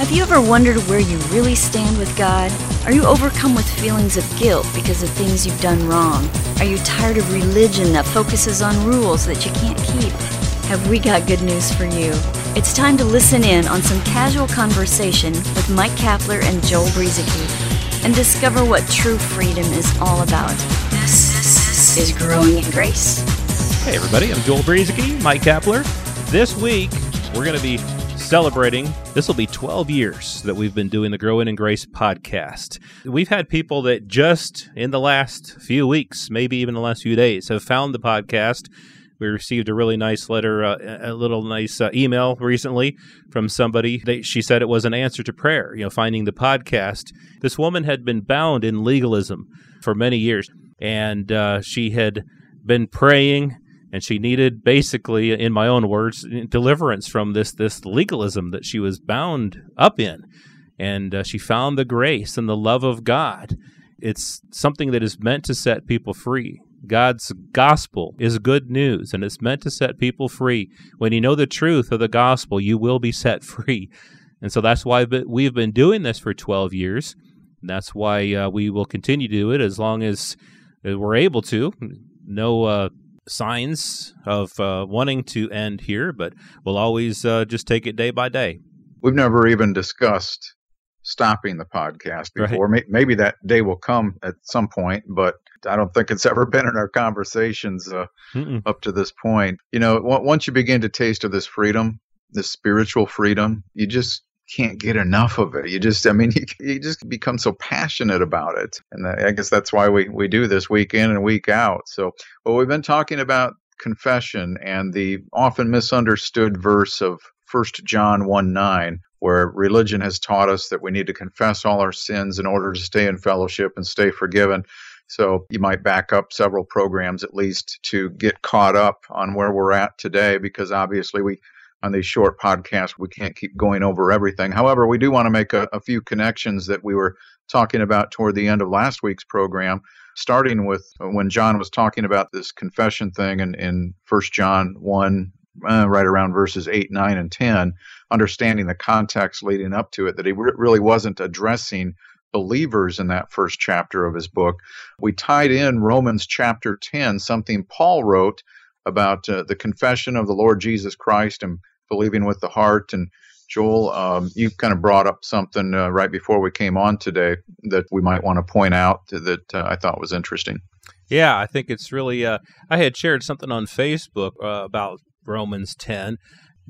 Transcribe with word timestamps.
Have 0.00 0.10
you 0.12 0.22
ever 0.22 0.40
wondered 0.40 0.78
where 0.88 0.98
you 0.98 1.18
really 1.28 1.54
stand 1.54 1.98
with 1.98 2.16
God? 2.16 2.50
Are 2.86 2.90
you 2.90 3.04
overcome 3.04 3.54
with 3.54 3.68
feelings 3.68 4.16
of 4.16 4.24
guilt 4.38 4.66
because 4.74 5.02
of 5.02 5.10
things 5.10 5.44
you've 5.44 5.60
done 5.60 5.86
wrong? 5.86 6.26
Are 6.58 6.64
you 6.64 6.78
tired 6.78 7.18
of 7.18 7.30
religion 7.30 7.92
that 7.92 8.06
focuses 8.06 8.62
on 8.62 8.82
rules 8.86 9.26
that 9.26 9.44
you 9.44 9.52
can't 9.52 9.76
keep? 9.76 10.10
Have 10.70 10.88
we 10.88 10.98
got 11.00 11.26
good 11.26 11.42
news 11.42 11.70
for 11.74 11.84
you? 11.84 12.12
It's 12.56 12.72
time 12.72 12.96
to 12.96 13.04
listen 13.04 13.44
in 13.44 13.68
on 13.68 13.82
some 13.82 14.02
casual 14.04 14.48
conversation 14.48 15.34
with 15.34 15.68
Mike 15.68 15.92
Kapler 15.98 16.42
and 16.44 16.64
Joel 16.64 16.86
Brueseke 16.86 18.02
and 18.02 18.14
discover 18.14 18.64
what 18.64 18.88
true 18.88 19.18
freedom 19.18 19.66
is 19.74 19.94
all 20.00 20.22
about. 20.22 20.56
This 20.88 21.98
is 21.98 22.16
Growing 22.16 22.56
in 22.56 22.70
Grace. 22.70 23.20
Hey, 23.84 23.96
everybody, 23.96 24.32
I'm 24.32 24.40
Joel 24.44 24.60
Brueseke, 24.60 25.22
Mike 25.22 25.42
Kapler. 25.42 25.84
This 26.30 26.56
week, 26.56 26.90
we're 27.34 27.44
going 27.44 27.56
to 27.56 27.62
be 27.62 27.76
celebrating. 28.30 28.88
This 29.12 29.26
will 29.26 29.34
be 29.34 29.48
12 29.48 29.90
years 29.90 30.42
that 30.44 30.54
we've 30.54 30.72
been 30.72 30.88
doing 30.88 31.10
the 31.10 31.18
Growing 31.18 31.48
in 31.48 31.56
Grace 31.56 31.84
podcast. 31.84 32.78
We've 33.04 33.26
had 33.26 33.48
people 33.48 33.82
that 33.82 34.06
just 34.06 34.70
in 34.76 34.92
the 34.92 35.00
last 35.00 35.60
few 35.60 35.84
weeks, 35.84 36.30
maybe 36.30 36.58
even 36.58 36.76
the 36.76 36.80
last 36.80 37.02
few 37.02 37.16
days, 37.16 37.48
have 37.48 37.64
found 37.64 37.92
the 37.92 37.98
podcast. 37.98 38.70
We 39.18 39.26
received 39.26 39.68
a 39.68 39.74
really 39.74 39.96
nice 39.96 40.30
letter, 40.30 40.62
uh, 40.62 40.76
a 41.02 41.12
little 41.12 41.42
nice 41.42 41.80
uh, 41.80 41.90
email 41.92 42.36
recently 42.36 42.96
from 43.32 43.48
somebody. 43.48 44.22
She 44.22 44.42
said 44.42 44.62
it 44.62 44.68
was 44.68 44.84
an 44.84 44.94
answer 44.94 45.24
to 45.24 45.32
prayer, 45.32 45.74
you 45.74 45.82
know, 45.82 45.90
finding 45.90 46.24
the 46.24 46.30
podcast. 46.30 47.12
This 47.40 47.58
woman 47.58 47.82
had 47.82 48.04
been 48.04 48.20
bound 48.20 48.62
in 48.62 48.84
legalism 48.84 49.48
for 49.82 49.92
many 49.92 50.18
years, 50.18 50.48
and 50.80 51.32
uh, 51.32 51.62
she 51.62 51.90
had 51.90 52.22
been 52.64 52.86
praying 52.86 53.56
and 53.92 54.02
she 54.02 54.18
needed 54.18 54.62
basically 54.62 55.32
in 55.32 55.52
my 55.52 55.66
own 55.66 55.88
words 55.88 56.26
deliverance 56.48 57.08
from 57.08 57.32
this 57.32 57.52
this 57.52 57.84
legalism 57.84 58.50
that 58.50 58.64
she 58.64 58.78
was 58.78 59.00
bound 59.00 59.62
up 59.76 59.98
in. 59.98 60.24
And 60.78 61.14
uh, 61.14 61.22
she 61.22 61.38
found 61.38 61.76
the 61.76 61.84
grace 61.84 62.38
and 62.38 62.48
the 62.48 62.56
love 62.56 62.84
of 62.84 63.04
God. 63.04 63.56
It's 64.00 64.40
something 64.50 64.92
that 64.92 65.02
is 65.02 65.20
meant 65.20 65.44
to 65.44 65.54
set 65.54 65.86
people 65.86 66.14
free. 66.14 66.60
God's 66.86 67.32
gospel 67.52 68.14
is 68.18 68.38
good 68.38 68.70
news 68.70 69.12
and 69.12 69.22
it's 69.22 69.42
meant 69.42 69.60
to 69.62 69.70
set 69.70 69.98
people 69.98 70.28
free. 70.28 70.70
When 70.96 71.12
you 71.12 71.20
know 71.20 71.34
the 71.34 71.46
truth 71.46 71.92
of 71.92 72.00
the 72.00 72.08
gospel 72.08 72.60
you 72.60 72.78
will 72.78 72.98
be 72.98 73.12
set 73.12 73.44
free. 73.56 73.90
And 74.40 74.50
so 74.50 74.62
that's 74.62 74.86
why 74.86 75.04
we've 75.04 75.52
been 75.52 75.72
doing 75.72 76.02
this 76.02 76.18
for 76.18 76.32
12 76.32 76.72
years. 76.72 77.14
That's 77.62 77.94
why 77.94 78.32
uh, 78.32 78.48
we 78.48 78.70
will 78.70 78.86
continue 78.86 79.28
to 79.28 79.34
do 79.34 79.50
it 79.50 79.60
as 79.60 79.78
long 79.78 80.02
as 80.02 80.36
we're 80.82 81.16
able 81.16 81.42
to. 81.42 81.74
No 82.24 82.64
uh, 82.64 82.88
signs 83.30 84.14
of 84.26 84.58
uh, 84.60 84.86
wanting 84.88 85.22
to 85.24 85.50
end 85.50 85.82
here, 85.82 86.12
but 86.12 86.32
we'll 86.64 86.76
always 86.76 87.24
uh, 87.24 87.44
just 87.44 87.66
take 87.66 87.86
it 87.86 87.96
day 87.96 88.10
by 88.10 88.28
day. 88.28 88.60
We've 89.02 89.14
never 89.14 89.46
even 89.46 89.72
discussed 89.72 90.54
stopping 91.02 91.56
the 91.56 91.64
podcast 91.64 92.34
before. 92.34 92.68
Right. 92.68 92.84
Maybe 92.88 93.14
that 93.16 93.36
day 93.46 93.62
will 93.62 93.76
come 93.76 94.16
at 94.22 94.34
some 94.42 94.68
point, 94.68 95.04
but 95.08 95.36
I 95.66 95.76
don't 95.76 95.92
think 95.94 96.10
it's 96.10 96.26
ever 96.30 96.46
been 96.46 96.68
in 96.68 96.76
our 96.76 96.88
conversations 96.88 97.90
uh, 97.92 98.06
up 98.66 98.82
to 98.82 98.92
this 98.92 99.12
point. 99.12 99.58
You 99.72 99.80
know, 99.80 100.00
once 100.02 100.46
you 100.46 100.52
begin 100.52 100.80
to 100.82 100.88
taste 100.88 101.24
of 101.24 101.32
this 101.32 101.46
freedom, 101.46 102.00
this 102.30 102.50
spiritual 102.50 103.06
freedom, 103.06 103.64
you 103.74 103.86
just 103.86 104.22
can't 104.54 104.78
get 104.78 104.96
enough 104.96 105.38
of 105.38 105.54
it. 105.54 105.68
You 105.68 105.78
just, 105.78 106.06
I 106.06 106.12
mean, 106.12 106.32
you, 106.36 106.44
you 106.60 106.80
just 106.80 107.08
become 107.08 107.38
so 107.38 107.52
passionate 107.52 108.22
about 108.22 108.58
it. 108.58 108.78
And 108.92 109.06
I 109.06 109.30
guess 109.32 109.48
that's 109.48 109.72
why 109.72 109.88
we, 109.88 110.08
we 110.08 110.28
do 110.28 110.46
this 110.46 110.68
week 110.68 110.94
in 110.94 111.10
and 111.10 111.22
week 111.22 111.48
out. 111.48 111.88
So, 111.88 112.12
well, 112.44 112.56
we've 112.56 112.68
been 112.68 112.82
talking 112.82 113.20
about 113.20 113.54
confession 113.80 114.58
and 114.62 114.92
the 114.92 115.18
often 115.32 115.70
misunderstood 115.70 116.60
verse 116.62 117.00
of 117.00 117.20
1 117.50 117.64
John 117.84 118.26
1 118.26 118.52
9, 118.52 119.00
where 119.18 119.48
religion 119.48 120.00
has 120.00 120.18
taught 120.18 120.48
us 120.48 120.68
that 120.68 120.82
we 120.82 120.90
need 120.90 121.06
to 121.06 121.12
confess 121.12 121.64
all 121.64 121.80
our 121.80 121.92
sins 121.92 122.38
in 122.38 122.46
order 122.46 122.72
to 122.72 122.80
stay 122.80 123.06
in 123.06 123.18
fellowship 123.18 123.72
and 123.76 123.86
stay 123.86 124.10
forgiven. 124.10 124.64
So 125.08 125.46
you 125.50 125.58
might 125.58 125.82
back 125.82 126.12
up 126.12 126.32
several 126.32 126.64
programs 126.64 127.24
at 127.24 127.34
least 127.34 127.80
to 127.84 128.10
get 128.10 128.42
caught 128.42 128.76
up 128.76 129.04
on 129.10 129.34
where 129.34 129.52
we're 129.52 129.72
at 129.72 129.98
today, 129.98 130.38
because 130.38 130.70
obviously 130.70 131.20
we 131.20 131.40
on 131.82 131.92
these 131.92 132.06
short 132.06 132.38
podcasts, 132.38 132.98
we 132.98 133.08
can't 133.08 133.36
keep 133.36 133.56
going 133.56 133.82
over 133.82 134.12
everything. 134.12 134.52
However, 134.52 134.86
we 134.86 134.98
do 134.98 135.10
want 135.10 135.26
to 135.26 135.30
make 135.30 135.52
a, 135.52 135.68
a, 135.72 135.80
few 135.80 136.00
connections 136.00 136.66
that 136.66 136.84
we 136.84 136.94
were 136.94 137.16
talking 137.48 137.80
about 137.80 138.10
toward 138.10 138.34
the 138.34 138.48
end 138.48 138.60
of 138.60 138.68
last 138.68 139.02
week's 139.02 139.24
program, 139.24 139.80
starting 140.14 140.66
with 140.66 140.86
when 140.98 141.30
John 141.30 141.58
was 141.58 141.70
talking 141.70 142.04
about 142.04 142.32
this 142.32 142.52
confession 142.52 143.10
thing 143.10 143.40
in, 143.40 143.54
in 143.54 143.94
1 144.08 144.20
John 144.30 144.76
1, 144.78 145.32
uh, 145.68 145.88
right 145.88 146.06
around 146.06 146.32
verses 146.32 146.68
8, 146.68 146.90
9, 146.90 147.18
and 147.18 147.32
10, 147.32 147.72
understanding 148.10 148.66
the 148.66 148.74
context 148.74 149.42
leading 149.42 149.72
up 149.72 149.90
to 149.92 150.06
it, 150.06 150.16
that 150.16 150.26
he 150.26 150.32
re- 150.32 150.52
really 150.56 150.80
wasn't 150.80 151.20
addressing 151.20 151.94
believers 152.32 153.00
in 153.00 153.08
that 153.08 153.32
first 153.32 153.58
chapter 153.58 154.06
of 154.06 154.14
his 154.14 154.28
book. 154.28 154.60
We 155.00 155.12
tied 155.12 155.50
in 155.50 155.80
Romans 155.80 156.26
chapter 156.26 156.76
10, 156.76 157.18
something 157.18 157.64
Paul 157.64 158.04
wrote 158.04 158.42
about 158.90 159.26
uh, 159.28 159.44
the 159.44 159.56
confession 159.56 160.16
of 160.16 160.26
the 160.26 160.34
Lord 160.34 160.60
Jesus 160.60 160.94
Christ 160.94 161.42
and 161.42 161.58
believing 161.88 162.26
with 162.26 162.40
the 162.40 162.48
heart. 162.48 162.92
And 162.92 163.08
Joel, 163.48 163.90
um, 163.90 164.30
you 164.34 164.50
kind 164.50 164.72
of 164.72 164.82
brought 164.82 165.06
up 165.06 165.24
something 165.24 165.72
uh, 165.74 165.88
right 165.88 166.12
before 166.12 166.40
we 166.40 166.50
came 166.50 166.76
on 166.76 166.98
today 166.98 167.36
that 167.64 167.86
we 167.90 168.02
might 168.02 168.22
want 168.22 168.36
to 168.36 168.52
point 168.52 168.74
out 168.74 169.00
that 169.08 169.54
uh, 169.54 169.64
I 169.66 169.76
thought 169.76 170.00
was 170.00 170.12
interesting. 170.12 170.58
Yeah, 171.08 171.36
I 171.36 171.46
think 171.46 171.70
it's 171.70 171.90
really. 171.90 172.24
Uh, 172.24 172.38
I 172.68 172.76
had 172.76 172.96
shared 172.96 173.22
something 173.22 173.50
on 173.50 173.66
Facebook 173.66 174.32
uh, 174.42 174.64
about 174.64 175.00
Romans 175.26 175.74
10, 175.74 176.16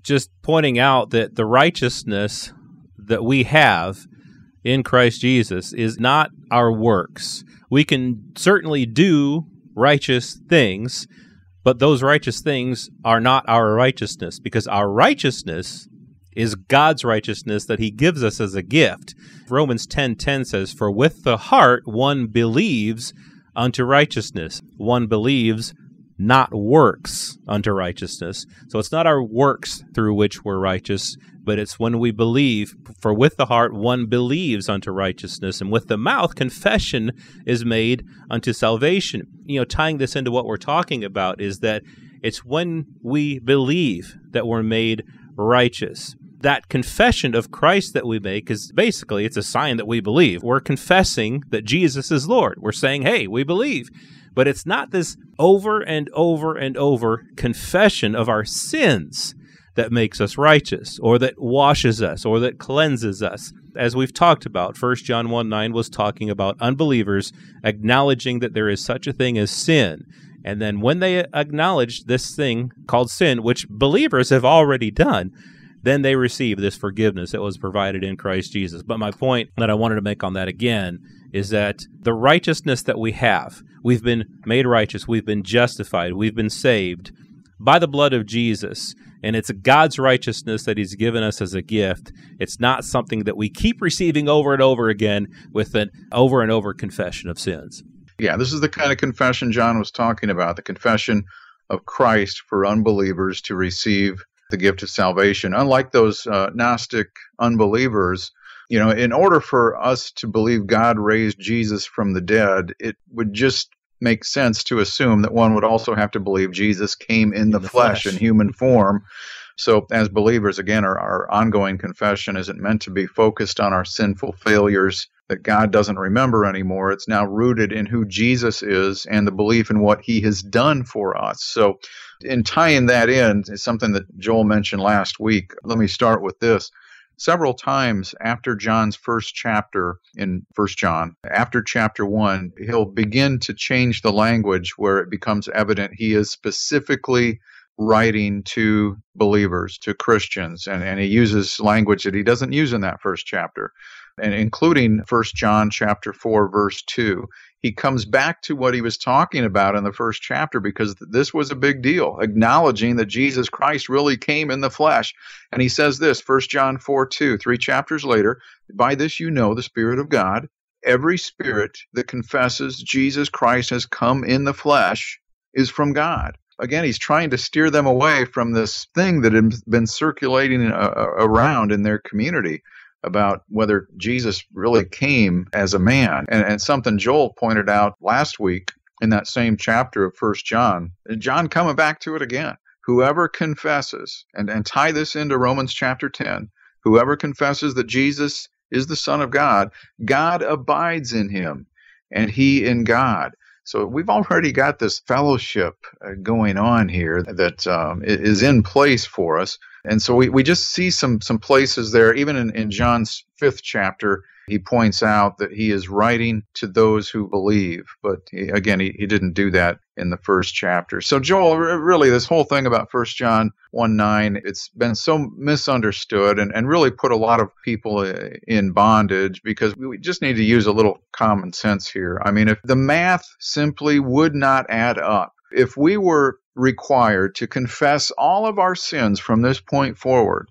just 0.02 0.30
pointing 0.42 0.78
out 0.78 1.10
that 1.10 1.34
the 1.34 1.44
righteousness 1.44 2.52
that 2.96 3.24
we 3.24 3.42
have 3.42 4.06
in 4.64 4.82
Christ 4.82 5.20
Jesus 5.20 5.72
is 5.72 5.98
not 5.98 6.30
our 6.50 6.72
works. 6.72 7.44
We 7.70 7.84
can 7.84 8.32
certainly 8.36 8.86
do 8.86 9.46
righteous 9.74 10.40
things, 10.48 11.06
but 11.62 11.78
those 11.78 12.02
righteous 12.02 12.40
things 12.40 12.90
are 13.04 13.20
not 13.20 13.44
our 13.48 13.74
righteousness 13.74 14.38
because 14.38 14.66
our 14.66 14.90
righteousness 14.90 15.88
is 16.36 16.54
God's 16.54 17.04
righteousness 17.04 17.66
that 17.66 17.80
he 17.80 17.90
gives 17.90 18.22
us 18.22 18.40
as 18.40 18.54
a 18.54 18.62
gift. 18.62 19.14
Romans 19.48 19.86
10:10 19.86 20.44
says, 20.44 20.72
"For 20.72 20.90
with 20.90 21.24
the 21.24 21.36
heart 21.36 21.82
one 21.86 22.26
believes 22.26 23.12
unto 23.56 23.84
righteousness, 23.84 24.62
one 24.76 25.06
believes 25.06 25.74
not 26.20 26.54
works 26.54 27.38
unto 27.48 27.72
righteousness." 27.72 28.46
So 28.68 28.78
it's 28.78 28.92
not 28.92 29.06
our 29.06 29.22
works 29.22 29.82
through 29.94 30.14
which 30.14 30.44
we're 30.44 30.58
righteous, 30.58 31.16
but 31.42 31.58
it's 31.58 31.80
when 31.80 31.98
we 31.98 32.10
believe. 32.10 32.74
For 33.00 33.14
with 33.14 33.36
the 33.36 33.46
heart 33.46 33.72
one 33.72 34.06
believes 34.06 34.68
unto 34.68 34.90
righteousness, 34.90 35.60
and 35.60 35.72
with 35.72 35.88
the 35.88 35.96
mouth 35.96 36.34
confession 36.34 37.12
is 37.46 37.64
made 37.64 38.04
unto 38.30 38.52
salvation. 38.52 39.22
You 39.46 39.60
know, 39.60 39.64
tying 39.64 39.98
this 39.98 40.14
into 40.14 40.30
what 40.30 40.44
we're 40.44 40.58
talking 40.58 41.02
about 41.02 41.40
is 41.40 41.60
that 41.60 41.82
it's 42.22 42.44
when 42.44 42.86
we 43.02 43.38
believe 43.38 44.16
that 44.32 44.46
we're 44.46 44.62
made 44.62 45.04
righteous. 45.36 46.14
That 46.42 46.68
confession 46.68 47.34
of 47.34 47.50
Christ 47.50 47.94
that 47.94 48.06
we 48.06 48.18
make 48.18 48.50
is 48.50 48.72
basically 48.74 49.24
it's 49.24 49.36
a 49.36 49.42
sign 49.42 49.78
that 49.78 49.86
we 49.86 50.00
believe. 50.00 50.42
We're 50.42 50.60
confessing 50.60 51.42
that 51.48 51.64
Jesus 51.64 52.10
is 52.10 52.28
Lord. 52.28 52.58
We're 52.60 52.72
saying, 52.72 53.02
"Hey, 53.02 53.26
we 53.26 53.42
believe." 53.42 53.88
But 54.32 54.48
it's 54.48 54.66
not 54.66 54.90
this 54.90 55.16
over 55.38 55.80
and 55.80 56.08
over 56.12 56.56
and 56.56 56.76
over 56.76 57.24
confession 57.36 58.14
of 58.14 58.28
our 58.28 58.44
sins 58.44 59.34
that 59.74 59.92
makes 59.92 60.20
us 60.20 60.36
righteous 60.36 60.98
or 61.00 61.18
that 61.18 61.40
washes 61.40 62.02
us 62.02 62.24
or 62.24 62.38
that 62.40 62.58
cleanses 62.58 63.22
us. 63.22 63.52
As 63.76 63.94
we've 63.94 64.12
talked 64.12 64.46
about, 64.46 64.80
1 64.80 64.96
John 64.96 65.30
1 65.30 65.48
9 65.48 65.72
was 65.72 65.88
talking 65.88 66.28
about 66.28 66.56
unbelievers 66.60 67.32
acknowledging 67.64 68.40
that 68.40 68.52
there 68.52 68.68
is 68.68 68.84
such 68.84 69.06
a 69.06 69.12
thing 69.12 69.38
as 69.38 69.50
sin. 69.50 70.04
And 70.44 70.60
then 70.60 70.80
when 70.80 71.00
they 71.00 71.24
acknowledge 71.34 72.04
this 72.04 72.34
thing 72.34 72.72
called 72.86 73.10
sin, 73.10 73.42
which 73.42 73.68
believers 73.68 74.30
have 74.30 74.44
already 74.44 74.90
done, 74.90 75.32
then 75.82 76.02
they 76.02 76.16
receive 76.16 76.58
this 76.58 76.76
forgiveness 76.76 77.32
that 77.32 77.40
was 77.40 77.58
provided 77.58 78.04
in 78.04 78.16
Christ 78.16 78.52
Jesus. 78.52 78.82
But 78.82 78.98
my 78.98 79.10
point 79.10 79.50
that 79.56 79.70
I 79.70 79.74
wanted 79.74 79.96
to 79.96 80.02
make 80.02 80.22
on 80.22 80.34
that 80.34 80.48
again 80.48 80.98
is 81.32 81.50
that 81.50 81.82
the 82.00 82.14
righteousness 82.14 82.82
that 82.82 82.98
we 82.98 83.12
have, 83.12 83.62
we've 83.82 84.02
been 84.02 84.24
made 84.44 84.66
righteous, 84.66 85.06
we've 85.06 85.26
been 85.26 85.42
justified, 85.42 86.14
we've 86.14 86.34
been 86.34 86.50
saved 86.50 87.12
by 87.58 87.78
the 87.78 87.88
blood 87.88 88.12
of 88.12 88.26
Jesus 88.26 88.94
and 89.22 89.36
it's 89.36 89.50
God's 89.50 89.98
righteousness 89.98 90.64
that 90.64 90.78
He's 90.78 90.94
given 90.94 91.22
us 91.22 91.40
as 91.40 91.54
a 91.54 91.62
gift. 91.62 92.12
It's 92.38 92.58
not 92.58 92.84
something 92.84 93.24
that 93.24 93.36
we 93.36 93.50
keep 93.50 93.80
receiving 93.80 94.28
over 94.28 94.52
and 94.52 94.62
over 94.62 94.88
again 94.88 95.28
with 95.52 95.74
an 95.74 95.90
over 96.12 96.42
and 96.42 96.50
over 96.50 96.72
confession 96.72 97.28
of 97.28 97.38
sins. 97.38 97.82
Yeah, 98.18 98.36
this 98.36 98.52
is 98.52 98.60
the 98.60 98.68
kind 98.68 98.92
of 98.92 98.98
confession 98.98 99.52
John 99.52 99.78
was 99.78 99.90
talking 99.90 100.30
about 100.30 100.56
the 100.56 100.62
confession 100.62 101.24
of 101.68 101.84
Christ 101.86 102.42
for 102.48 102.66
unbelievers 102.66 103.40
to 103.42 103.54
receive 103.54 104.22
the 104.50 104.56
gift 104.56 104.82
of 104.82 104.90
salvation. 104.90 105.54
Unlike 105.54 105.92
those 105.92 106.26
uh, 106.26 106.50
Gnostic 106.54 107.08
unbelievers, 107.38 108.32
you 108.70 108.78
know, 108.78 108.90
in 108.90 109.12
order 109.12 109.40
for 109.40 109.76
us 109.82 110.12
to 110.12 110.28
believe 110.28 110.68
God 110.68 110.96
raised 110.96 111.40
Jesus 111.40 111.84
from 111.84 112.12
the 112.12 112.20
dead, 112.20 112.72
it 112.78 112.96
would 113.12 113.34
just 113.34 113.68
make 114.00 114.24
sense 114.24 114.62
to 114.64 114.78
assume 114.78 115.22
that 115.22 115.34
one 115.34 115.54
would 115.56 115.64
also 115.64 115.96
have 115.96 116.12
to 116.12 116.20
believe 116.20 116.52
Jesus 116.52 116.94
came 116.94 117.32
in, 117.32 117.42
in 117.42 117.50
the, 117.50 117.58
the, 117.58 117.68
flesh, 117.68 118.04
flesh 118.04 118.14
in 118.14 118.20
human 118.20 118.52
form. 118.52 119.02
So, 119.56 119.88
as 119.90 120.08
believers, 120.08 120.60
again, 120.60 120.84
our, 120.84 120.96
our 120.96 121.30
ongoing 121.32 121.78
confession 121.78 122.36
isn't 122.36 122.62
meant 122.62 122.80
to 122.82 122.90
be 122.90 123.06
focused 123.06 123.58
on 123.58 123.72
our 123.72 123.84
sinful 123.84 124.32
failures 124.34 125.08
that 125.28 125.42
God 125.42 125.72
doesn't 125.72 125.98
remember 125.98 126.46
anymore. 126.46 126.92
It's 126.92 127.08
now 127.08 127.26
rooted 127.26 127.72
in 127.72 127.86
who 127.86 128.04
Jesus 128.04 128.62
is 128.62 129.04
and 129.04 129.26
the 129.26 129.32
belief 129.32 129.70
in 129.70 129.80
what 129.80 130.00
he 130.00 130.20
has 130.20 130.42
done 130.42 130.84
for 130.84 131.20
us. 131.20 131.42
So, 131.42 131.80
in 132.22 132.44
tying 132.44 132.86
that 132.86 133.10
in 133.10 133.42
is 133.48 133.64
something 133.64 133.92
that 133.92 134.16
Joel 134.16 134.44
mentioned 134.44 134.80
last 134.80 135.18
week. 135.18 135.54
Let 135.64 135.76
me 135.76 135.88
start 135.88 136.22
with 136.22 136.38
this. 136.38 136.70
Several 137.20 137.52
times 137.52 138.14
after 138.22 138.56
John's 138.56 138.96
first 138.96 139.34
chapter 139.34 139.98
in 140.16 140.46
First 140.54 140.78
John, 140.78 141.16
after 141.30 141.62
chapter 141.62 142.06
one, 142.06 142.50
he'll 142.56 142.86
begin 142.86 143.38
to 143.40 143.52
change 143.52 144.00
the 144.00 144.10
language 144.10 144.78
where 144.78 145.00
it 145.00 145.10
becomes 145.10 145.46
evident 145.48 145.92
he 145.94 146.14
is 146.14 146.30
specifically 146.30 147.38
writing 147.76 148.42
to 148.44 148.96
believers, 149.14 149.76
to 149.80 149.92
Christians, 149.92 150.66
and, 150.66 150.82
and 150.82 150.98
he 150.98 151.04
uses 151.04 151.60
language 151.60 152.04
that 152.04 152.14
he 152.14 152.22
doesn't 152.22 152.54
use 152.54 152.72
in 152.72 152.80
that 152.80 153.02
first 153.02 153.26
chapter, 153.26 153.70
and 154.18 154.32
including 154.32 155.04
First 155.04 155.34
John 155.34 155.68
chapter 155.68 156.14
4, 156.14 156.48
verse 156.48 156.82
2. 156.86 157.26
He 157.60 157.72
comes 157.72 158.04
back 158.04 158.42
to 158.42 158.56
what 158.56 158.74
he 158.74 158.80
was 158.80 158.96
talking 158.96 159.44
about 159.44 159.76
in 159.76 159.84
the 159.84 159.92
first 159.92 160.22
chapter 160.22 160.60
because 160.60 160.94
this 161.00 161.34
was 161.34 161.50
a 161.50 161.56
big 161.56 161.82
deal, 161.82 162.18
acknowledging 162.20 162.96
that 162.96 163.06
Jesus 163.06 163.48
Christ 163.48 163.88
really 163.88 164.16
came 164.16 164.50
in 164.50 164.60
the 164.60 164.70
flesh. 164.70 165.14
And 165.52 165.60
he 165.60 165.68
says 165.68 165.98
this, 165.98 166.20
First 166.20 166.50
John 166.50 166.78
4, 166.78 167.06
2, 167.06 167.38
three 167.38 167.58
chapters 167.58 168.04
later, 168.04 168.40
by 168.72 168.94
this 168.94 169.20
you 169.20 169.30
know 169.30 169.54
the 169.54 169.62
Spirit 169.62 169.98
of 169.98 170.08
God. 170.08 170.48
Every 170.82 171.18
spirit 171.18 171.76
that 171.92 172.06
confesses 172.06 172.82
Jesus 172.82 173.28
Christ 173.28 173.68
has 173.68 173.84
come 173.84 174.24
in 174.24 174.44
the 174.44 174.54
flesh 174.54 175.20
is 175.52 175.68
from 175.68 175.92
God 175.92 176.36
again, 176.60 176.84
he's 176.84 176.98
trying 176.98 177.30
to 177.30 177.38
steer 177.38 177.70
them 177.70 177.86
away 177.86 178.24
from 178.26 178.52
this 178.52 178.86
thing 178.94 179.22
that 179.22 179.32
had 179.32 179.52
been 179.68 179.86
circulating 179.86 180.70
uh, 180.70 180.92
uh, 180.96 181.06
around 181.16 181.72
in 181.72 181.82
their 181.82 181.98
community 181.98 182.62
about 183.02 183.42
whether 183.48 183.88
Jesus 183.96 184.44
really 184.52 184.84
came 184.84 185.46
as 185.52 185.74
a 185.74 185.78
man. 185.78 186.26
And, 186.28 186.44
and 186.44 186.60
something 186.60 186.98
Joel 186.98 187.32
pointed 187.32 187.68
out 187.68 187.96
last 188.00 188.38
week 188.38 188.72
in 189.00 189.10
that 189.10 189.26
same 189.26 189.56
chapter 189.56 190.04
of 190.04 190.16
First 190.16 190.44
John, 190.44 190.92
John 191.18 191.48
coming 191.48 191.76
back 191.76 192.00
to 192.00 192.16
it 192.16 192.22
again. 192.22 192.56
Whoever 192.84 193.28
confesses, 193.28 194.24
and, 194.34 194.50
and 194.50 194.64
tie 194.66 194.92
this 194.92 195.14
into 195.16 195.38
Romans 195.38 195.72
chapter 195.72 196.08
10, 196.08 196.50
whoever 196.82 197.16
confesses 197.16 197.74
that 197.74 197.86
Jesus 197.86 198.48
is 198.70 198.86
the 198.86 198.96
Son 198.96 199.20
of 199.20 199.30
God, 199.30 199.70
God 200.04 200.42
abides 200.42 201.12
in 201.12 201.28
him, 201.28 201.66
and 202.10 202.30
he 202.30 202.64
in 202.66 202.84
God. 202.84 203.32
So 203.64 203.86
we've 203.86 204.08
already 204.10 204.52
got 204.52 204.78
this 204.78 205.00
fellowship 205.00 205.74
uh, 206.04 206.12
going 206.22 206.56
on 206.56 206.88
here 206.88 207.22
that 207.22 207.66
um, 207.66 208.02
is 208.02 208.42
in 208.42 208.62
place 208.62 209.04
for 209.06 209.38
us. 209.38 209.58
And 209.84 210.00
so 210.02 210.14
we, 210.14 210.28
we 210.28 210.42
just 210.42 210.70
see 210.70 210.90
some 210.90 211.20
some 211.20 211.38
places 211.38 211.92
there, 211.92 212.14
even 212.14 212.36
in, 212.36 212.54
in 212.54 212.70
John's 212.70 213.24
fifth 213.36 213.62
chapter, 213.62 214.24
he 214.50 214.58
points 214.58 215.02
out 215.02 215.38
that 215.38 215.52
he 215.52 215.70
is 215.70 215.88
writing 215.88 216.42
to 216.54 216.66
those 216.66 217.08
who 217.08 217.28
believe. 217.28 217.94
But 218.02 218.20
he, 218.30 218.48
again, 218.48 218.80
he, 218.80 218.94
he 218.98 219.06
didn't 219.06 219.34
do 219.34 219.50
that 219.52 219.78
in 219.96 220.10
the 220.10 220.16
first 220.16 220.54
chapter. 220.54 221.00
So, 221.00 221.20
Joel, 221.20 221.56
really, 221.56 222.10
this 222.10 222.26
whole 222.26 222.44
thing 222.44 222.66
about 222.66 222.90
First 222.90 223.16
John 223.16 223.52
1 223.70 223.96
9, 223.96 224.42
it's 224.44 224.68
been 224.70 224.96
so 224.96 225.18
misunderstood 225.36 226.38
and, 226.38 226.52
and 226.52 226.68
really 226.68 226.90
put 226.90 227.12
a 227.12 227.16
lot 227.16 227.40
of 227.40 227.50
people 227.64 227.98
uh, 227.98 228.30
in 228.48 228.72
bondage 228.72 229.40
because 229.42 229.76
we 229.76 229.98
just 229.98 230.20
need 230.20 230.34
to 230.34 230.44
use 230.44 230.66
a 230.66 230.72
little 230.72 230.98
common 231.12 231.52
sense 231.52 231.88
here. 231.88 232.20
I 232.24 232.32
mean, 232.32 232.48
if 232.48 232.60
the 232.64 232.76
math 232.76 233.24
simply 233.38 234.00
would 234.00 234.34
not 234.34 234.66
add 234.68 234.98
up, 234.98 235.34
if 235.52 235.76
we 235.76 235.96
were 235.96 236.38
required 236.54 237.34
to 237.36 237.46
confess 237.46 238.10
all 238.12 238.46
of 238.46 238.58
our 238.58 238.74
sins 238.74 239.20
from 239.20 239.42
this 239.42 239.60
point 239.60 239.98
forward, 239.98 240.48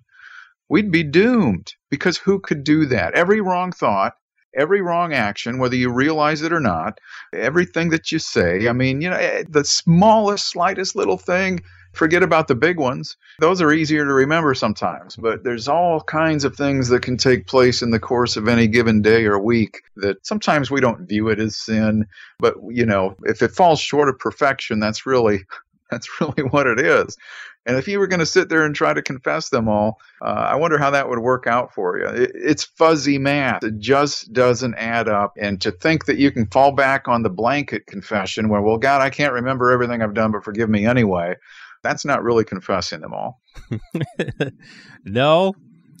we'd 0.68 0.90
be 0.90 1.02
doomed 1.02 1.74
because 1.90 2.16
who 2.18 2.40
could 2.40 2.64
do 2.64 2.86
that? 2.86 3.14
Every 3.14 3.40
wrong 3.40 3.72
thought, 3.72 4.14
every 4.54 4.80
wrong 4.80 5.12
action, 5.12 5.58
whether 5.58 5.76
you 5.76 5.90
realize 5.90 6.42
it 6.42 6.52
or 6.52 6.60
not, 6.60 6.98
everything 7.32 7.90
that 7.90 8.10
you 8.10 8.18
say, 8.18 8.68
I 8.68 8.72
mean, 8.72 9.00
you 9.00 9.10
know, 9.10 9.16
eh, 9.16 9.44
the 9.48 9.64
smallest, 9.64 10.48
slightest 10.48 10.96
little 10.96 11.18
thing, 11.18 11.60
forget 11.92 12.22
about 12.22 12.48
the 12.48 12.54
big 12.54 12.78
ones. 12.78 13.16
Those 13.40 13.60
are 13.60 13.72
easier 13.72 14.04
to 14.04 14.12
remember 14.12 14.54
sometimes, 14.54 15.16
but 15.16 15.44
there's 15.44 15.68
all 15.68 16.00
kinds 16.02 16.44
of 16.44 16.56
things 16.56 16.88
that 16.88 17.02
can 17.02 17.16
take 17.16 17.46
place 17.46 17.82
in 17.82 17.90
the 17.90 17.98
course 17.98 18.36
of 18.36 18.48
any 18.48 18.68
given 18.68 19.02
day 19.02 19.24
or 19.24 19.38
week 19.38 19.82
that 19.96 20.24
sometimes 20.24 20.70
we 20.70 20.80
don't 20.80 21.08
view 21.08 21.28
it 21.28 21.40
as 21.40 21.56
sin, 21.56 22.06
but 22.38 22.54
you 22.68 22.86
know, 22.86 23.16
if 23.24 23.42
it 23.42 23.50
falls 23.50 23.80
short 23.80 24.08
of 24.08 24.18
perfection, 24.18 24.78
that's 24.78 25.06
really 25.06 25.44
that's 25.90 26.08
really 26.20 26.42
what 26.42 26.66
it 26.66 26.80
is. 26.80 27.16
And 27.66 27.76
if 27.76 27.88
you 27.88 27.98
were 27.98 28.06
going 28.06 28.20
to 28.20 28.26
sit 28.26 28.48
there 28.48 28.64
and 28.64 28.74
try 28.74 28.94
to 28.94 29.02
confess 29.02 29.50
them 29.50 29.68
all, 29.68 29.98
uh, 30.22 30.30
I 30.30 30.56
wonder 30.56 30.78
how 30.78 30.90
that 30.90 31.08
would 31.08 31.18
work 31.18 31.46
out 31.46 31.74
for 31.74 31.98
you. 31.98 32.06
It, 32.06 32.32
it's 32.34 32.64
fuzzy 32.64 33.18
math. 33.18 33.62
It 33.62 33.78
just 33.78 34.32
doesn't 34.32 34.74
add 34.76 35.08
up. 35.08 35.34
And 35.38 35.60
to 35.60 35.70
think 35.70 36.06
that 36.06 36.16
you 36.16 36.30
can 36.30 36.46
fall 36.46 36.72
back 36.72 37.06
on 37.06 37.22
the 37.22 37.28
blanket 37.28 37.86
confession 37.86 38.48
where, 38.48 38.62
well, 38.62 38.78
God, 38.78 39.02
I 39.02 39.10
can't 39.10 39.34
remember 39.34 39.70
everything 39.70 40.00
I've 40.02 40.14
done, 40.14 40.32
but 40.32 40.42
forgive 40.42 40.70
me 40.70 40.86
anyway, 40.86 41.34
that's 41.82 42.04
not 42.04 42.22
really 42.22 42.44
confessing 42.44 43.00
them 43.00 43.12
all. 43.12 43.40
no, 45.04 45.54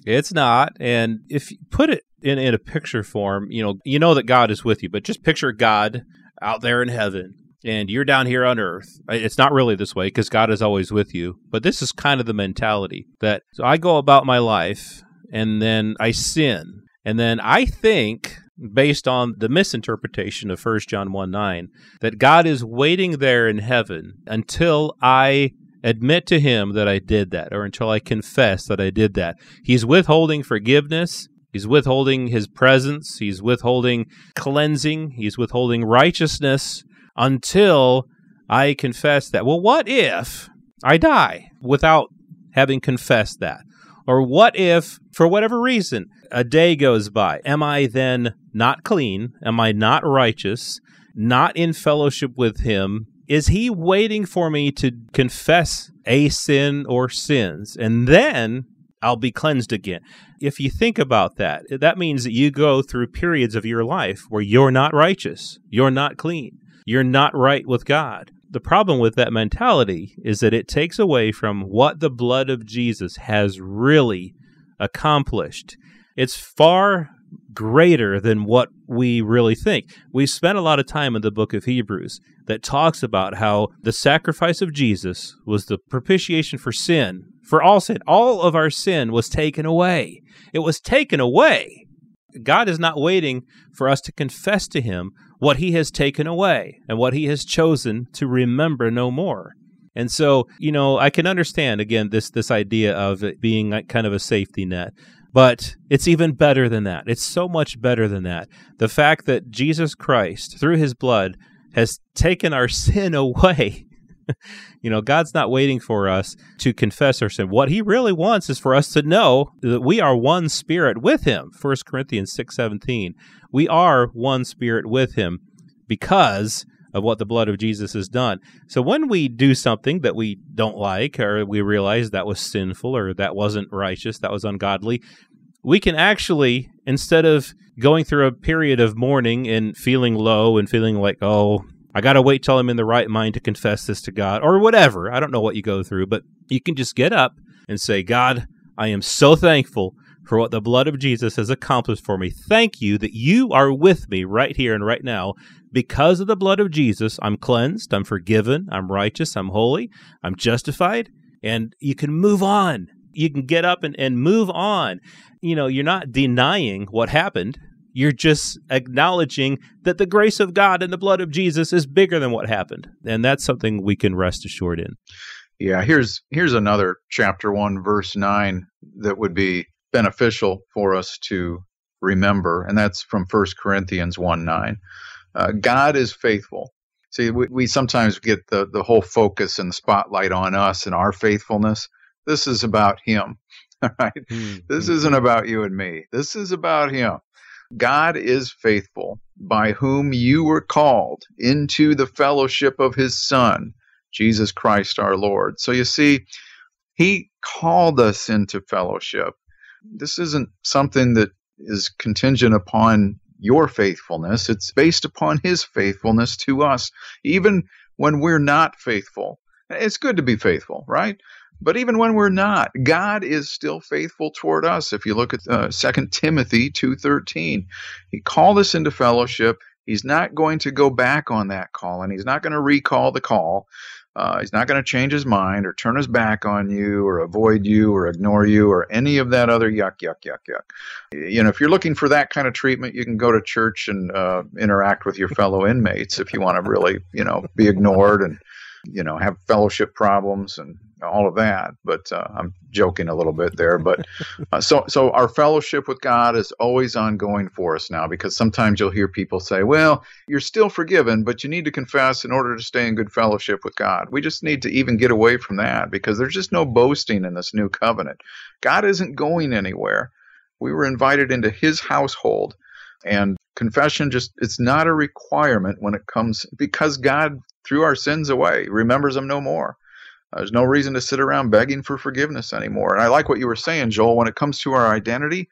it's 0.06 0.32
not. 0.32 0.72
And 0.80 1.20
if 1.28 1.50
you 1.50 1.58
put 1.70 1.90
it 1.90 2.04
in, 2.22 2.38
in 2.38 2.54
a 2.54 2.58
picture 2.58 3.02
form, 3.02 3.48
you 3.50 3.62
know, 3.62 3.74
you 3.84 3.98
know 3.98 4.14
that 4.14 4.24
God 4.24 4.50
is 4.50 4.64
with 4.64 4.82
you, 4.82 4.88
but 4.88 5.04
just 5.04 5.22
picture 5.22 5.52
God 5.52 6.04
out 6.40 6.62
there 6.62 6.82
in 6.82 6.88
heaven 6.88 7.34
and 7.64 7.90
you're 7.90 8.04
down 8.04 8.26
here 8.26 8.44
on 8.44 8.58
earth. 8.58 9.00
It's 9.08 9.38
not 9.38 9.52
really 9.52 9.74
this 9.74 9.94
way 9.94 10.06
because 10.06 10.28
God 10.28 10.50
is 10.50 10.62
always 10.62 10.90
with 10.90 11.14
you, 11.14 11.38
but 11.48 11.62
this 11.62 11.82
is 11.82 11.92
kind 11.92 12.20
of 12.20 12.26
the 12.26 12.34
mentality 12.34 13.06
that 13.20 13.42
so 13.52 13.64
I 13.64 13.76
go 13.76 13.96
about 13.96 14.26
my 14.26 14.38
life 14.38 15.02
and 15.32 15.60
then 15.60 15.94
I 16.00 16.10
sin. 16.10 16.82
And 17.04 17.18
then 17.18 17.40
I 17.40 17.64
think, 17.64 18.36
based 18.72 19.08
on 19.08 19.34
the 19.38 19.48
misinterpretation 19.48 20.50
of 20.50 20.64
1 20.64 20.80
John 20.88 21.12
1 21.12 21.30
9, 21.30 21.68
that 22.00 22.18
God 22.18 22.46
is 22.46 22.64
waiting 22.64 23.12
there 23.12 23.48
in 23.48 23.58
heaven 23.58 24.14
until 24.26 24.94
I 25.00 25.52
admit 25.82 26.26
to 26.26 26.40
Him 26.40 26.74
that 26.74 26.88
I 26.88 26.98
did 26.98 27.30
that 27.30 27.52
or 27.52 27.64
until 27.64 27.90
I 27.90 28.00
confess 28.00 28.66
that 28.66 28.80
I 28.80 28.90
did 28.90 29.14
that. 29.14 29.36
He's 29.64 29.86
withholding 29.86 30.42
forgiveness. 30.42 31.28
He's 31.52 31.66
withholding 31.66 32.28
his 32.28 32.46
presence. 32.46 33.18
He's 33.18 33.42
withholding 33.42 34.06
cleansing. 34.36 35.12
He's 35.16 35.36
withholding 35.36 35.84
righteousness 35.84 36.84
until 37.20 38.08
I 38.48 38.74
confess 38.74 39.28
that. 39.30 39.46
Well, 39.46 39.60
what 39.60 39.86
if 39.86 40.48
I 40.82 40.96
die 40.96 41.50
without 41.60 42.08
having 42.52 42.80
confessed 42.80 43.38
that? 43.40 43.60
Or 44.06 44.22
what 44.22 44.58
if, 44.58 44.98
for 45.12 45.28
whatever 45.28 45.60
reason, 45.60 46.06
a 46.32 46.42
day 46.42 46.74
goes 46.74 47.10
by? 47.10 47.40
Am 47.44 47.62
I 47.62 47.86
then 47.86 48.34
not 48.52 48.82
clean? 48.82 49.34
Am 49.44 49.60
I 49.60 49.70
not 49.70 50.04
righteous? 50.04 50.80
Not 51.14 51.56
in 51.56 51.74
fellowship 51.74 52.32
with 52.36 52.60
Him? 52.60 53.06
Is 53.28 53.48
He 53.48 53.68
waiting 53.68 54.24
for 54.24 54.50
me 54.50 54.72
to 54.72 54.90
confess 55.12 55.92
a 56.06 56.30
sin 56.30 56.86
or 56.88 57.10
sins? 57.10 57.76
And 57.76 58.08
then 58.08 58.64
I'll 59.02 59.16
be 59.16 59.30
cleansed 59.30 59.72
again. 59.72 60.00
If 60.40 60.58
you 60.58 60.70
think 60.70 60.98
about 60.98 61.36
that, 61.36 61.64
that 61.68 61.98
means 61.98 62.24
that 62.24 62.32
you 62.32 62.50
go 62.50 62.80
through 62.80 63.08
periods 63.08 63.54
of 63.54 63.66
your 63.66 63.84
life 63.84 64.24
where 64.30 64.42
you're 64.42 64.70
not 64.70 64.94
righteous, 64.94 65.58
you're 65.68 65.90
not 65.90 66.16
clean 66.16 66.60
you're 66.86 67.04
not 67.04 67.34
right 67.34 67.66
with 67.66 67.84
God. 67.84 68.30
The 68.50 68.60
problem 68.60 68.98
with 68.98 69.14
that 69.14 69.32
mentality 69.32 70.14
is 70.24 70.40
that 70.40 70.54
it 70.54 70.66
takes 70.66 70.98
away 70.98 71.30
from 71.32 71.62
what 71.62 72.00
the 72.00 72.10
blood 72.10 72.50
of 72.50 72.66
Jesus 72.66 73.16
has 73.16 73.60
really 73.60 74.34
accomplished. 74.80 75.76
It's 76.16 76.36
far 76.36 77.10
greater 77.52 78.20
than 78.20 78.44
what 78.44 78.68
we 78.88 79.20
really 79.20 79.54
think. 79.54 79.92
We 80.12 80.26
spent 80.26 80.58
a 80.58 80.62
lot 80.62 80.80
of 80.80 80.86
time 80.86 81.14
in 81.14 81.22
the 81.22 81.30
book 81.30 81.54
of 81.54 81.64
Hebrews 81.64 82.20
that 82.46 82.62
talks 82.62 83.02
about 83.02 83.34
how 83.34 83.68
the 83.82 83.92
sacrifice 83.92 84.60
of 84.60 84.72
Jesus 84.72 85.36
was 85.46 85.66
the 85.66 85.78
propitiation 85.78 86.58
for 86.58 86.72
sin, 86.72 87.24
for 87.44 87.62
all 87.62 87.80
sin. 87.80 87.98
All 88.06 88.42
of 88.42 88.56
our 88.56 88.70
sin 88.70 89.12
was 89.12 89.28
taken 89.28 89.64
away. 89.64 90.22
It 90.52 90.60
was 90.60 90.80
taken 90.80 91.20
away. 91.20 91.86
God 92.42 92.68
is 92.68 92.78
not 92.78 93.00
waiting 93.00 93.42
for 93.74 93.88
us 93.88 94.00
to 94.02 94.12
confess 94.12 94.68
to 94.68 94.80
Him 94.80 95.12
what 95.38 95.58
He 95.58 95.72
has 95.72 95.90
taken 95.90 96.26
away 96.26 96.80
and 96.88 96.98
what 96.98 97.12
He 97.12 97.26
has 97.26 97.44
chosen 97.44 98.06
to 98.14 98.26
remember 98.26 98.90
no 98.90 99.10
more. 99.10 99.54
And 99.94 100.10
so, 100.10 100.46
you 100.58 100.70
know, 100.72 100.98
I 100.98 101.10
can 101.10 101.26
understand 101.26 101.80
again 101.80 102.10
this 102.10 102.30
this 102.30 102.50
idea 102.50 102.96
of 102.96 103.24
it 103.24 103.40
being 103.40 103.70
like 103.70 103.88
kind 103.88 104.06
of 104.06 104.12
a 104.12 104.20
safety 104.20 104.64
net, 104.64 104.92
but 105.32 105.74
it's 105.88 106.08
even 106.08 106.32
better 106.32 106.68
than 106.68 106.84
that. 106.84 107.04
It's 107.06 107.22
so 107.22 107.48
much 107.48 107.80
better 107.80 108.06
than 108.08 108.22
that. 108.24 108.48
The 108.78 108.88
fact 108.88 109.26
that 109.26 109.50
Jesus 109.50 109.94
Christ, 109.94 110.58
through 110.58 110.76
His 110.76 110.94
blood, 110.94 111.36
has 111.74 111.98
taken 112.14 112.52
our 112.52 112.68
sin 112.86 113.14
away 113.14 113.86
you 114.80 114.90
know, 114.90 115.00
God's 115.00 115.34
not 115.34 115.50
waiting 115.50 115.80
for 115.80 116.08
us 116.08 116.36
to 116.58 116.72
confess 116.72 117.22
our 117.22 117.28
sin. 117.28 117.48
What 117.48 117.68
he 117.68 117.82
really 117.82 118.12
wants 118.12 118.50
is 118.50 118.58
for 118.58 118.74
us 118.74 118.92
to 118.92 119.02
know 119.02 119.52
that 119.60 119.80
we 119.80 120.00
are 120.00 120.16
one 120.16 120.48
spirit 120.48 121.02
with 121.02 121.24
him. 121.24 121.50
1 121.60 121.76
Corinthians 121.86 122.32
6:17. 122.32 123.14
We 123.52 123.68
are 123.68 124.06
one 124.08 124.44
spirit 124.44 124.86
with 124.86 125.14
him 125.14 125.40
because 125.86 126.64
of 126.92 127.04
what 127.04 127.18
the 127.18 127.26
blood 127.26 127.48
of 127.48 127.58
Jesus 127.58 127.92
has 127.92 128.08
done. 128.08 128.40
So 128.68 128.82
when 128.82 129.08
we 129.08 129.28
do 129.28 129.54
something 129.54 130.00
that 130.00 130.16
we 130.16 130.38
don't 130.54 130.76
like, 130.76 131.20
or 131.20 131.44
we 131.44 131.60
realize 131.60 132.10
that 132.10 132.26
was 132.26 132.40
sinful, 132.40 132.96
or 132.96 133.14
that 133.14 133.36
wasn't 133.36 133.68
righteous, 133.70 134.18
that 134.18 134.32
was 134.32 134.44
ungodly, 134.44 135.02
we 135.62 135.78
can 135.78 135.94
actually, 135.94 136.70
instead 136.86 137.24
of 137.24 137.54
going 137.78 138.04
through 138.04 138.26
a 138.26 138.32
period 138.32 138.80
of 138.80 138.96
mourning 138.96 139.48
and 139.48 139.76
feeling 139.76 140.14
low 140.14 140.58
and 140.58 140.68
feeling 140.68 140.96
like, 140.96 141.18
oh, 141.22 141.64
I 141.94 142.00
got 142.00 142.12
to 142.14 142.22
wait 142.22 142.42
till 142.42 142.58
I'm 142.58 142.70
in 142.70 142.76
the 142.76 142.84
right 142.84 143.08
mind 143.08 143.34
to 143.34 143.40
confess 143.40 143.86
this 143.86 144.00
to 144.02 144.12
God, 144.12 144.42
or 144.42 144.58
whatever. 144.58 145.12
I 145.12 145.20
don't 145.20 145.32
know 145.32 145.40
what 145.40 145.56
you 145.56 145.62
go 145.62 145.82
through, 145.82 146.06
but 146.06 146.22
you 146.48 146.60
can 146.60 146.76
just 146.76 146.94
get 146.94 147.12
up 147.12 147.32
and 147.68 147.80
say, 147.80 148.02
God, 148.02 148.46
I 148.78 148.88
am 148.88 149.02
so 149.02 149.36
thankful 149.36 149.94
for 150.24 150.38
what 150.38 150.52
the 150.52 150.60
blood 150.60 150.86
of 150.86 150.98
Jesus 150.98 151.36
has 151.36 151.50
accomplished 151.50 152.04
for 152.04 152.16
me. 152.16 152.30
Thank 152.30 152.80
you 152.80 152.98
that 152.98 153.14
you 153.14 153.50
are 153.50 153.72
with 153.72 154.08
me 154.08 154.22
right 154.24 154.56
here 154.56 154.74
and 154.74 154.86
right 154.86 155.02
now. 155.02 155.34
Because 155.72 156.20
of 156.20 156.26
the 156.26 156.36
blood 156.36 156.60
of 156.60 156.70
Jesus, 156.70 157.18
I'm 157.22 157.36
cleansed, 157.36 157.92
I'm 157.92 158.04
forgiven, 158.04 158.68
I'm 158.70 158.90
righteous, 158.90 159.36
I'm 159.36 159.48
holy, 159.48 159.90
I'm 160.22 160.36
justified, 160.36 161.10
and 161.42 161.74
you 161.80 161.94
can 161.94 162.12
move 162.12 162.42
on. 162.42 162.88
You 163.12 163.30
can 163.30 163.46
get 163.46 163.64
up 163.64 163.82
and, 163.82 163.98
and 163.98 164.20
move 164.20 164.50
on. 164.50 165.00
You 165.40 165.56
know, 165.56 165.66
you're 165.66 165.84
not 165.84 166.12
denying 166.12 166.86
what 166.90 167.08
happened. 167.08 167.58
You're 167.92 168.12
just 168.12 168.58
acknowledging 168.70 169.58
that 169.82 169.98
the 169.98 170.06
grace 170.06 170.40
of 170.40 170.54
God 170.54 170.82
and 170.82 170.92
the 170.92 170.98
blood 170.98 171.20
of 171.20 171.30
Jesus 171.30 171.72
is 171.72 171.86
bigger 171.86 172.18
than 172.18 172.30
what 172.30 172.48
happened. 172.48 172.88
And 173.04 173.24
that's 173.24 173.44
something 173.44 173.82
we 173.82 173.96
can 173.96 174.14
rest 174.14 174.44
assured 174.44 174.80
in. 174.80 174.94
Yeah, 175.58 175.82
here's 175.82 176.22
here's 176.30 176.54
another 176.54 176.96
chapter 177.10 177.52
1 177.52 177.82
verse 177.82 178.16
9 178.16 178.66
that 179.00 179.18
would 179.18 179.34
be 179.34 179.66
beneficial 179.92 180.60
for 180.72 180.94
us 180.94 181.18
to 181.24 181.58
remember, 182.00 182.64
and 182.64 182.78
that's 182.78 183.02
from 183.02 183.26
1 183.30 183.46
Corinthians 183.62 184.18
1 184.18 184.44
9. 184.44 184.76
Uh, 185.34 185.52
God 185.52 185.96
is 185.96 186.12
faithful. 186.12 186.72
See, 187.10 187.30
we, 187.30 187.46
we 187.50 187.66
sometimes 187.66 188.18
get 188.18 188.46
the, 188.48 188.66
the 188.72 188.82
whole 188.82 189.02
focus 189.02 189.58
and 189.58 189.70
the 189.70 189.74
spotlight 189.74 190.32
on 190.32 190.54
us 190.54 190.86
and 190.86 190.94
our 190.94 191.12
faithfulness. 191.12 191.88
This 192.26 192.46
is 192.46 192.64
about 192.64 192.98
Him. 193.04 193.38
Right? 193.98 194.12
Mm-hmm. 194.30 194.58
This 194.68 194.90
isn't 194.90 195.14
about 195.14 195.48
you 195.48 195.62
and 195.62 195.74
me. 195.74 196.04
This 196.12 196.36
is 196.36 196.52
about 196.52 196.92
Him. 196.92 197.20
God 197.76 198.16
is 198.16 198.52
faithful, 198.52 199.20
by 199.36 199.72
whom 199.72 200.12
you 200.12 200.44
were 200.44 200.60
called 200.60 201.22
into 201.38 201.94
the 201.94 202.06
fellowship 202.06 202.80
of 202.80 202.94
His 202.94 203.20
Son, 203.20 203.74
Jesus 204.12 204.52
Christ 204.52 204.98
our 204.98 205.16
Lord. 205.16 205.60
So 205.60 205.72
you 205.72 205.84
see, 205.84 206.26
He 206.94 207.30
called 207.42 208.00
us 208.00 208.28
into 208.28 208.60
fellowship 208.62 209.34
this 209.84 210.18
isn't 210.18 210.50
something 210.62 211.14
that 211.14 211.30
is 211.58 211.88
contingent 211.88 212.54
upon 212.54 213.18
your 213.38 213.68
faithfulness. 213.68 214.48
It's 214.48 214.72
based 214.72 215.04
upon 215.04 215.40
his 215.42 215.64
faithfulness 215.64 216.36
to 216.38 216.62
us, 216.62 216.90
even 217.24 217.64
when 217.96 218.20
we're 218.20 218.38
not 218.38 218.76
faithful. 218.78 219.40
It's 219.70 219.96
good 219.96 220.16
to 220.16 220.22
be 220.22 220.36
faithful, 220.36 220.84
right? 220.88 221.18
But 221.62 221.76
even 221.76 221.98
when 221.98 222.14
we're 222.14 222.30
not, 222.30 222.70
God 222.82 223.22
is 223.22 223.50
still 223.50 223.80
faithful 223.80 224.30
toward 224.30 224.64
us. 224.64 224.92
If 224.92 225.04
you 225.04 225.14
look 225.14 225.34
at 225.34 225.40
uh, 225.48 225.68
2 225.70 226.06
Timothy 226.06 226.70
2:13, 226.70 227.66
he 228.10 228.20
called 228.20 228.58
us 228.58 228.74
into 228.74 228.90
fellowship. 228.90 229.58
He's 229.86 230.04
not 230.04 230.34
going 230.34 230.58
to 230.60 230.70
go 230.70 230.90
back 230.90 231.30
on 231.30 231.48
that 231.48 231.72
call 231.72 232.02
and 232.02 232.12
he's 232.12 232.24
not 232.24 232.42
going 232.42 232.52
to 232.52 232.60
recall 232.60 233.12
the 233.12 233.20
call. 233.20 233.66
Uh, 234.16 234.40
he's 234.40 234.52
not 234.52 234.66
going 234.66 234.76
to 234.76 234.86
change 234.86 235.12
his 235.12 235.24
mind 235.24 235.64
or 235.64 235.72
turn 235.72 235.96
his 235.96 236.06
back 236.06 236.44
on 236.44 236.68
you 236.68 237.06
or 237.06 237.20
avoid 237.20 237.64
you 237.64 237.94
or 237.94 238.08
ignore 238.08 238.44
you 238.44 238.70
or 238.70 238.90
any 238.90 239.18
of 239.18 239.30
that 239.30 239.48
other 239.48 239.70
yuck, 239.70 239.98
yuck, 240.02 240.16
yuck, 240.26 240.38
yuck. 240.48 240.62
You 241.12 241.42
know, 241.42 241.48
if 241.48 241.60
you're 241.60 241.70
looking 241.70 241.94
for 241.94 242.08
that 242.08 242.30
kind 242.30 242.48
of 242.48 242.52
treatment, 242.52 242.94
you 242.94 243.04
can 243.04 243.16
go 243.16 243.30
to 243.30 243.40
church 243.40 243.86
and 243.88 244.10
uh, 244.12 244.42
interact 244.58 245.06
with 245.06 245.16
your 245.16 245.28
fellow 245.28 245.66
inmates 245.66 246.18
if 246.18 246.32
you 246.32 246.40
want 246.40 246.62
to 246.62 246.68
really, 246.68 246.98
you 247.12 247.24
know, 247.24 247.46
be 247.54 247.68
ignored 247.68 248.22
and 248.22 248.38
you 248.84 249.02
know, 249.02 249.18
have 249.18 249.36
fellowship 249.46 249.94
problems 249.94 250.58
and 250.58 250.78
all 251.02 251.26
of 251.26 251.34
that. 251.36 251.72
But 251.84 252.10
uh, 252.12 252.26
I'm 252.36 252.54
joking 252.70 253.08
a 253.08 253.14
little 253.14 253.32
bit 253.32 253.56
there. 253.56 253.78
But 253.78 254.06
uh, 254.52 254.60
so, 254.60 254.84
so 254.88 255.10
our 255.10 255.28
fellowship 255.28 255.88
with 255.88 256.00
God 256.00 256.36
is 256.36 256.52
always 256.52 256.96
ongoing 256.96 257.48
for 257.48 257.74
us 257.74 257.90
now 257.90 258.06
because 258.06 258.36
sometimes 258.36 258.80
you'll 258.80 258.90
hear 258.90 259.08
people 259.08 259.40
say, 259.40 259.62
well, 259.62 260.04
you're 260.28 260.40
still 260.40 260.68
forgiven, 260.68 261.24
but 261.24 261.42
you 261.42 261.50
need 261.50 261.64
to 261.64 261.70
confess 261.70 262.24
in 262.24 262.32
order 262.32 262.56
to 262.56 262.62
stay 262.62 262.86
in 262.86 262.94
good 262.94 263.12
fellowship 263.12 263.60
with 263.64 263.76
God. 263.76 264.08
We 264.10 264.20
just 264.20 264.42
need 264.42 264.62
to 264.62 264.70
even 264.70 264.96
get 264.96 265.10
away 265.10 265.36
from 265.36 265.56
that 265.56 265.90
because 265.90 266.18
there's 266.18 266.34
just 266.34 266.52
no 266.52 266.64
boasting 266.64 267.24
in 267.24 267.34
this 267.34 267.54
new 267.54 267.68
covenant. 267.68 268.20
God 268.60 268.84
isn't 268.84 269.16
going 269.16 269.52
anywhere. 269.52 270.10
We 270.60 270.72
were 270.72 270.84
invited 270.84 271.32
into 271.32 271.50
his 271.50 271.80
household 271.80 272.54
and 273.04 273.36
confession 273.56 274.10
just 274.10 274.32
it's 274.38 274.60
not 274.60 274.86
a 274.86 274.94
requirement 274.94 275.78
when 275.80 275.94
it 275.94 276.06
comes 276.06 276.46
because 276.56 276.96
God 276.96 277.40
threw 277.66 277.82
our 277.82 277.94
sins 277.94 278.30
away, 278.30 278.66
remembers 278.68 279.14
them 279.14 279.26
no 279.26 279.40
more. 279.40 279.76
There's 280.36 280.52
no 280.52 280.64
reason 280.64 280.94
to 280.94 281.00
sit 281.00 281.20
around 281.20 281.50
begging 281.50 281.82
for 281.82 281.98
forgiveness 281.98 282.52
anymore. 282.52 282.94
And 282.94 283.02
I 283.02 283.08
like 283.08 283.28
what 283.28 283.38
you 283.38 283.46
were 283.46 283.56
saying, 283.56 283.90
Joel, 283.90 284.16
when 284.16 284.28
it 284.28 284.36
comes 284.36 284.60
to 284.60 284.72
our 284.72 284.94
identity. 284.94 285.48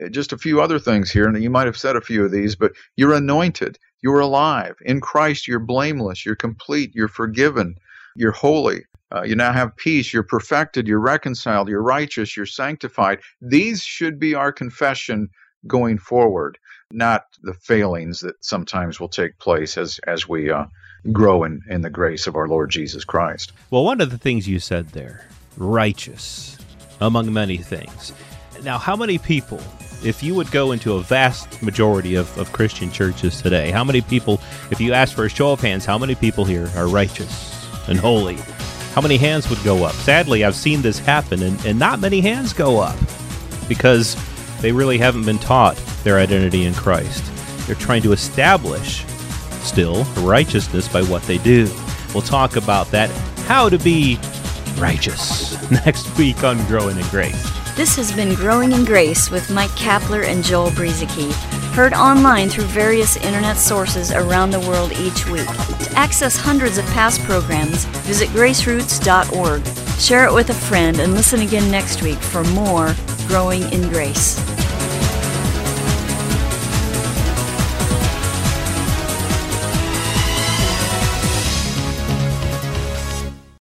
Eh, 0.00 0.08
just 0.08 0.32
a 0.32 0.38
few 0.38 0.60
other 0.60 0.78
things 0.78 1.10
here, 1.10 1.26
and 1.26 1.42
you 1.42 1.50
might 1.50 1.66
have 1.66 1.78
said 1.78 1.96
a 1.96 2.00
few 2.00 2.24
of 2.24 2.30
these, 2.30 2.56
but 2.56 2.72
you're 2.96 3.14
anointed, 3.14 3.78
you're 4.02 4.20
alive. 4.20 4.76
In 4.82 5.00
Christ, 5.00 5.48
you're 5.48 5.58
blameless, 5.58 6.24
you're 6.26 6.36
complete, 6.36 6.94
you're 6.94 7.08
forgiven, 7.08 7.76
you're 8.16 8.32
holy. 8.32 8.84
Uh, 9.14 9.22
you 9.22 9.34
now 9.34 9.52
have 9.52 9.74
peace, 9.76 10.12
you're 10.12 10.22
perfected, 10.22 10.86
you're 10.86 11.00
reconciled, 11.00 11.68
you're 11.68 11.82
righteous, 11.82 12.36
you're 12.36 12.44
sanctified. 12.46 13.20
These 13.40 13.82
should 13.82 14.18
be 14.18 14.34
our 14.34 14.52
confession 14.52 15.28
going 15.66 15.98
forward, 15.98 16.58
not 16.92 17.24
the 17.42 17.54
failings 17.54 18.20
that 18.20 18.42
sometimes 18.42 18.98
will 18.98 19.08
take 19.08 19.38
place 19.38 19.76
as, 19.76 20.00
as 20.06 20.28
we 20.28 20.50
uh, 20.50 20.64
grow 21.12 21.44
in, 21.44 21.60
in 21.68 21.82
the 21.82 21.90
grace 21.90 22.26
of 22.26 22.34
our 22.34 22.48
Lord 22.48 22.70
Jesus 22.70 23.04
Christ. 23.04 23.52
Well, 23.70 23.84
one 23.84 24.00
of 24.00 24.10
the 24.10 24.18
things 24.18 24.48
you 24.48 24.58
said 24.58 24.88
there, 24.88 25.26
righteous, 25.56 26.56
among 27.00 27.32
many 27.32 27.58
things. 27.58 28.12
Now, 28.62 28.78
how 28.78 28.96
many 28.96 29.18
people, 29.18 29.60
if 30.02 30.22
you 30.22 30.34
would 30.34 30.50
go 30.50 30.72
into 30.72 30.94
a 30.94 31.02
vast 31.02 31.62
majority 31.62 32.14
of, 32.14 32.36
of 32.38 32.52
Christian 32.52 32.90
churches 32.90 33.42
today, 33.42 33.70
how 33.70 33.84
many 33.84 34.00
people, 34.00 34.40
if 34.70 34.80
you 34.80 34.94
ask 34.94 35.14
for 35.14 35.26
a 35.26 35.30
show 35.30 35.52
of 35.52 35.60
hands, 35.60 35.84
how 35.84 35.98
many 35.98 36.14
people 36.14 36.44
here 36.44 36.70
are 36.74 36.88
righteous 36.88 37.68
and 37.88 37.98
holy? 37.98 38.36
How 38.94 39.02
many 39.02 39.18
hands 39.18 39.48
would 39.50 39.62
go 39.62 39.84
up? 39.84 39.92
Sadly, 39.92 40.42
I've 40.42 40.56
seen 40.56 40.82
this 40.82 40.98
happen, 40.98 41.42
and, 41.42 41.64
and 41.66 41.78
not 41.78 42.00
many 42.00 42.20
hands 42.20 42.52
go 42.52 42.80
up 42.80 42.98
because 43.68 44.16
they 44.60 44.72
really 44.72 44.98
haven't 44.98 45.24
been 45.24 45.38
taught 45.38 45.76
their 46.04 46.18
identity 46.18 46.64
in 46.64 46.74
Christ. 46.74 47.24
They're 47.66 47.76
trying 47.76 48.02
to 48.02 48.12
establish 48.12 49.04
still 49.60 50.04
righteousness 50.22 50.88
by 50.88 51.02
what 51.02 51.22
they 51.24 51.38
do. 51.38 51.70
We'll 52.14 52.22
talk 52.22 52.56
about 52.56 52.90
that, 52.90 53.10
how 53.46 53.68
to 53.68 53.78
be 53.78 54.18
righteous, 54.78 55.70
next 55.84 56.16
week 56.16 56.44
on 56.44 56.64
Growing 56.66 56.98
in 56.98 57.06
Grace. 57.08 57.58
This 57.76 57.94
has 57.96 58.10
been 58.12 58.34
Growing 58.34 58.72
in 58.72 58.84
Grace 58.84 59.30
with 59.30 59.50
Mike 59.50 59.70
Kapler 59.70 60.24
and 60.24 60.42
Joel 60.42 60.70
Brueseke, 60.70 61.32
heard 61.74 61.92
online 61.92 62.48
through 62.48 62.64
various 62.64 63.16
internet 63.18 63.56
sources 63.56 64.10
around 64.10 64.50
the 64.50 64.60
world 64.60 64.90
each 64.92 65.28
week. 65.28 65.46
To 65.46 65.92
access 65.94 66.36
hundreds 66.36 66.78
of 66.78 66.84
past 66.86 67.22
programs, 67.22 67.84
visit 68.06 68.30
graceroots.org. 68.30 69.64
Share 70.00 70.26
it 70.26 70.34
with 70.34 70.50
a 70.50 70.54
friend 70.54 70.98
and 70.98 71.14
listen 71.14 71.40
again 71.40 71.70
next 71.70 72.02
week 72.02 72.18
for 72.18 72.42
more 72.44 72.96
Growing 73.28 73.62
in 73.72 73.88
Grace. 73.90 74.38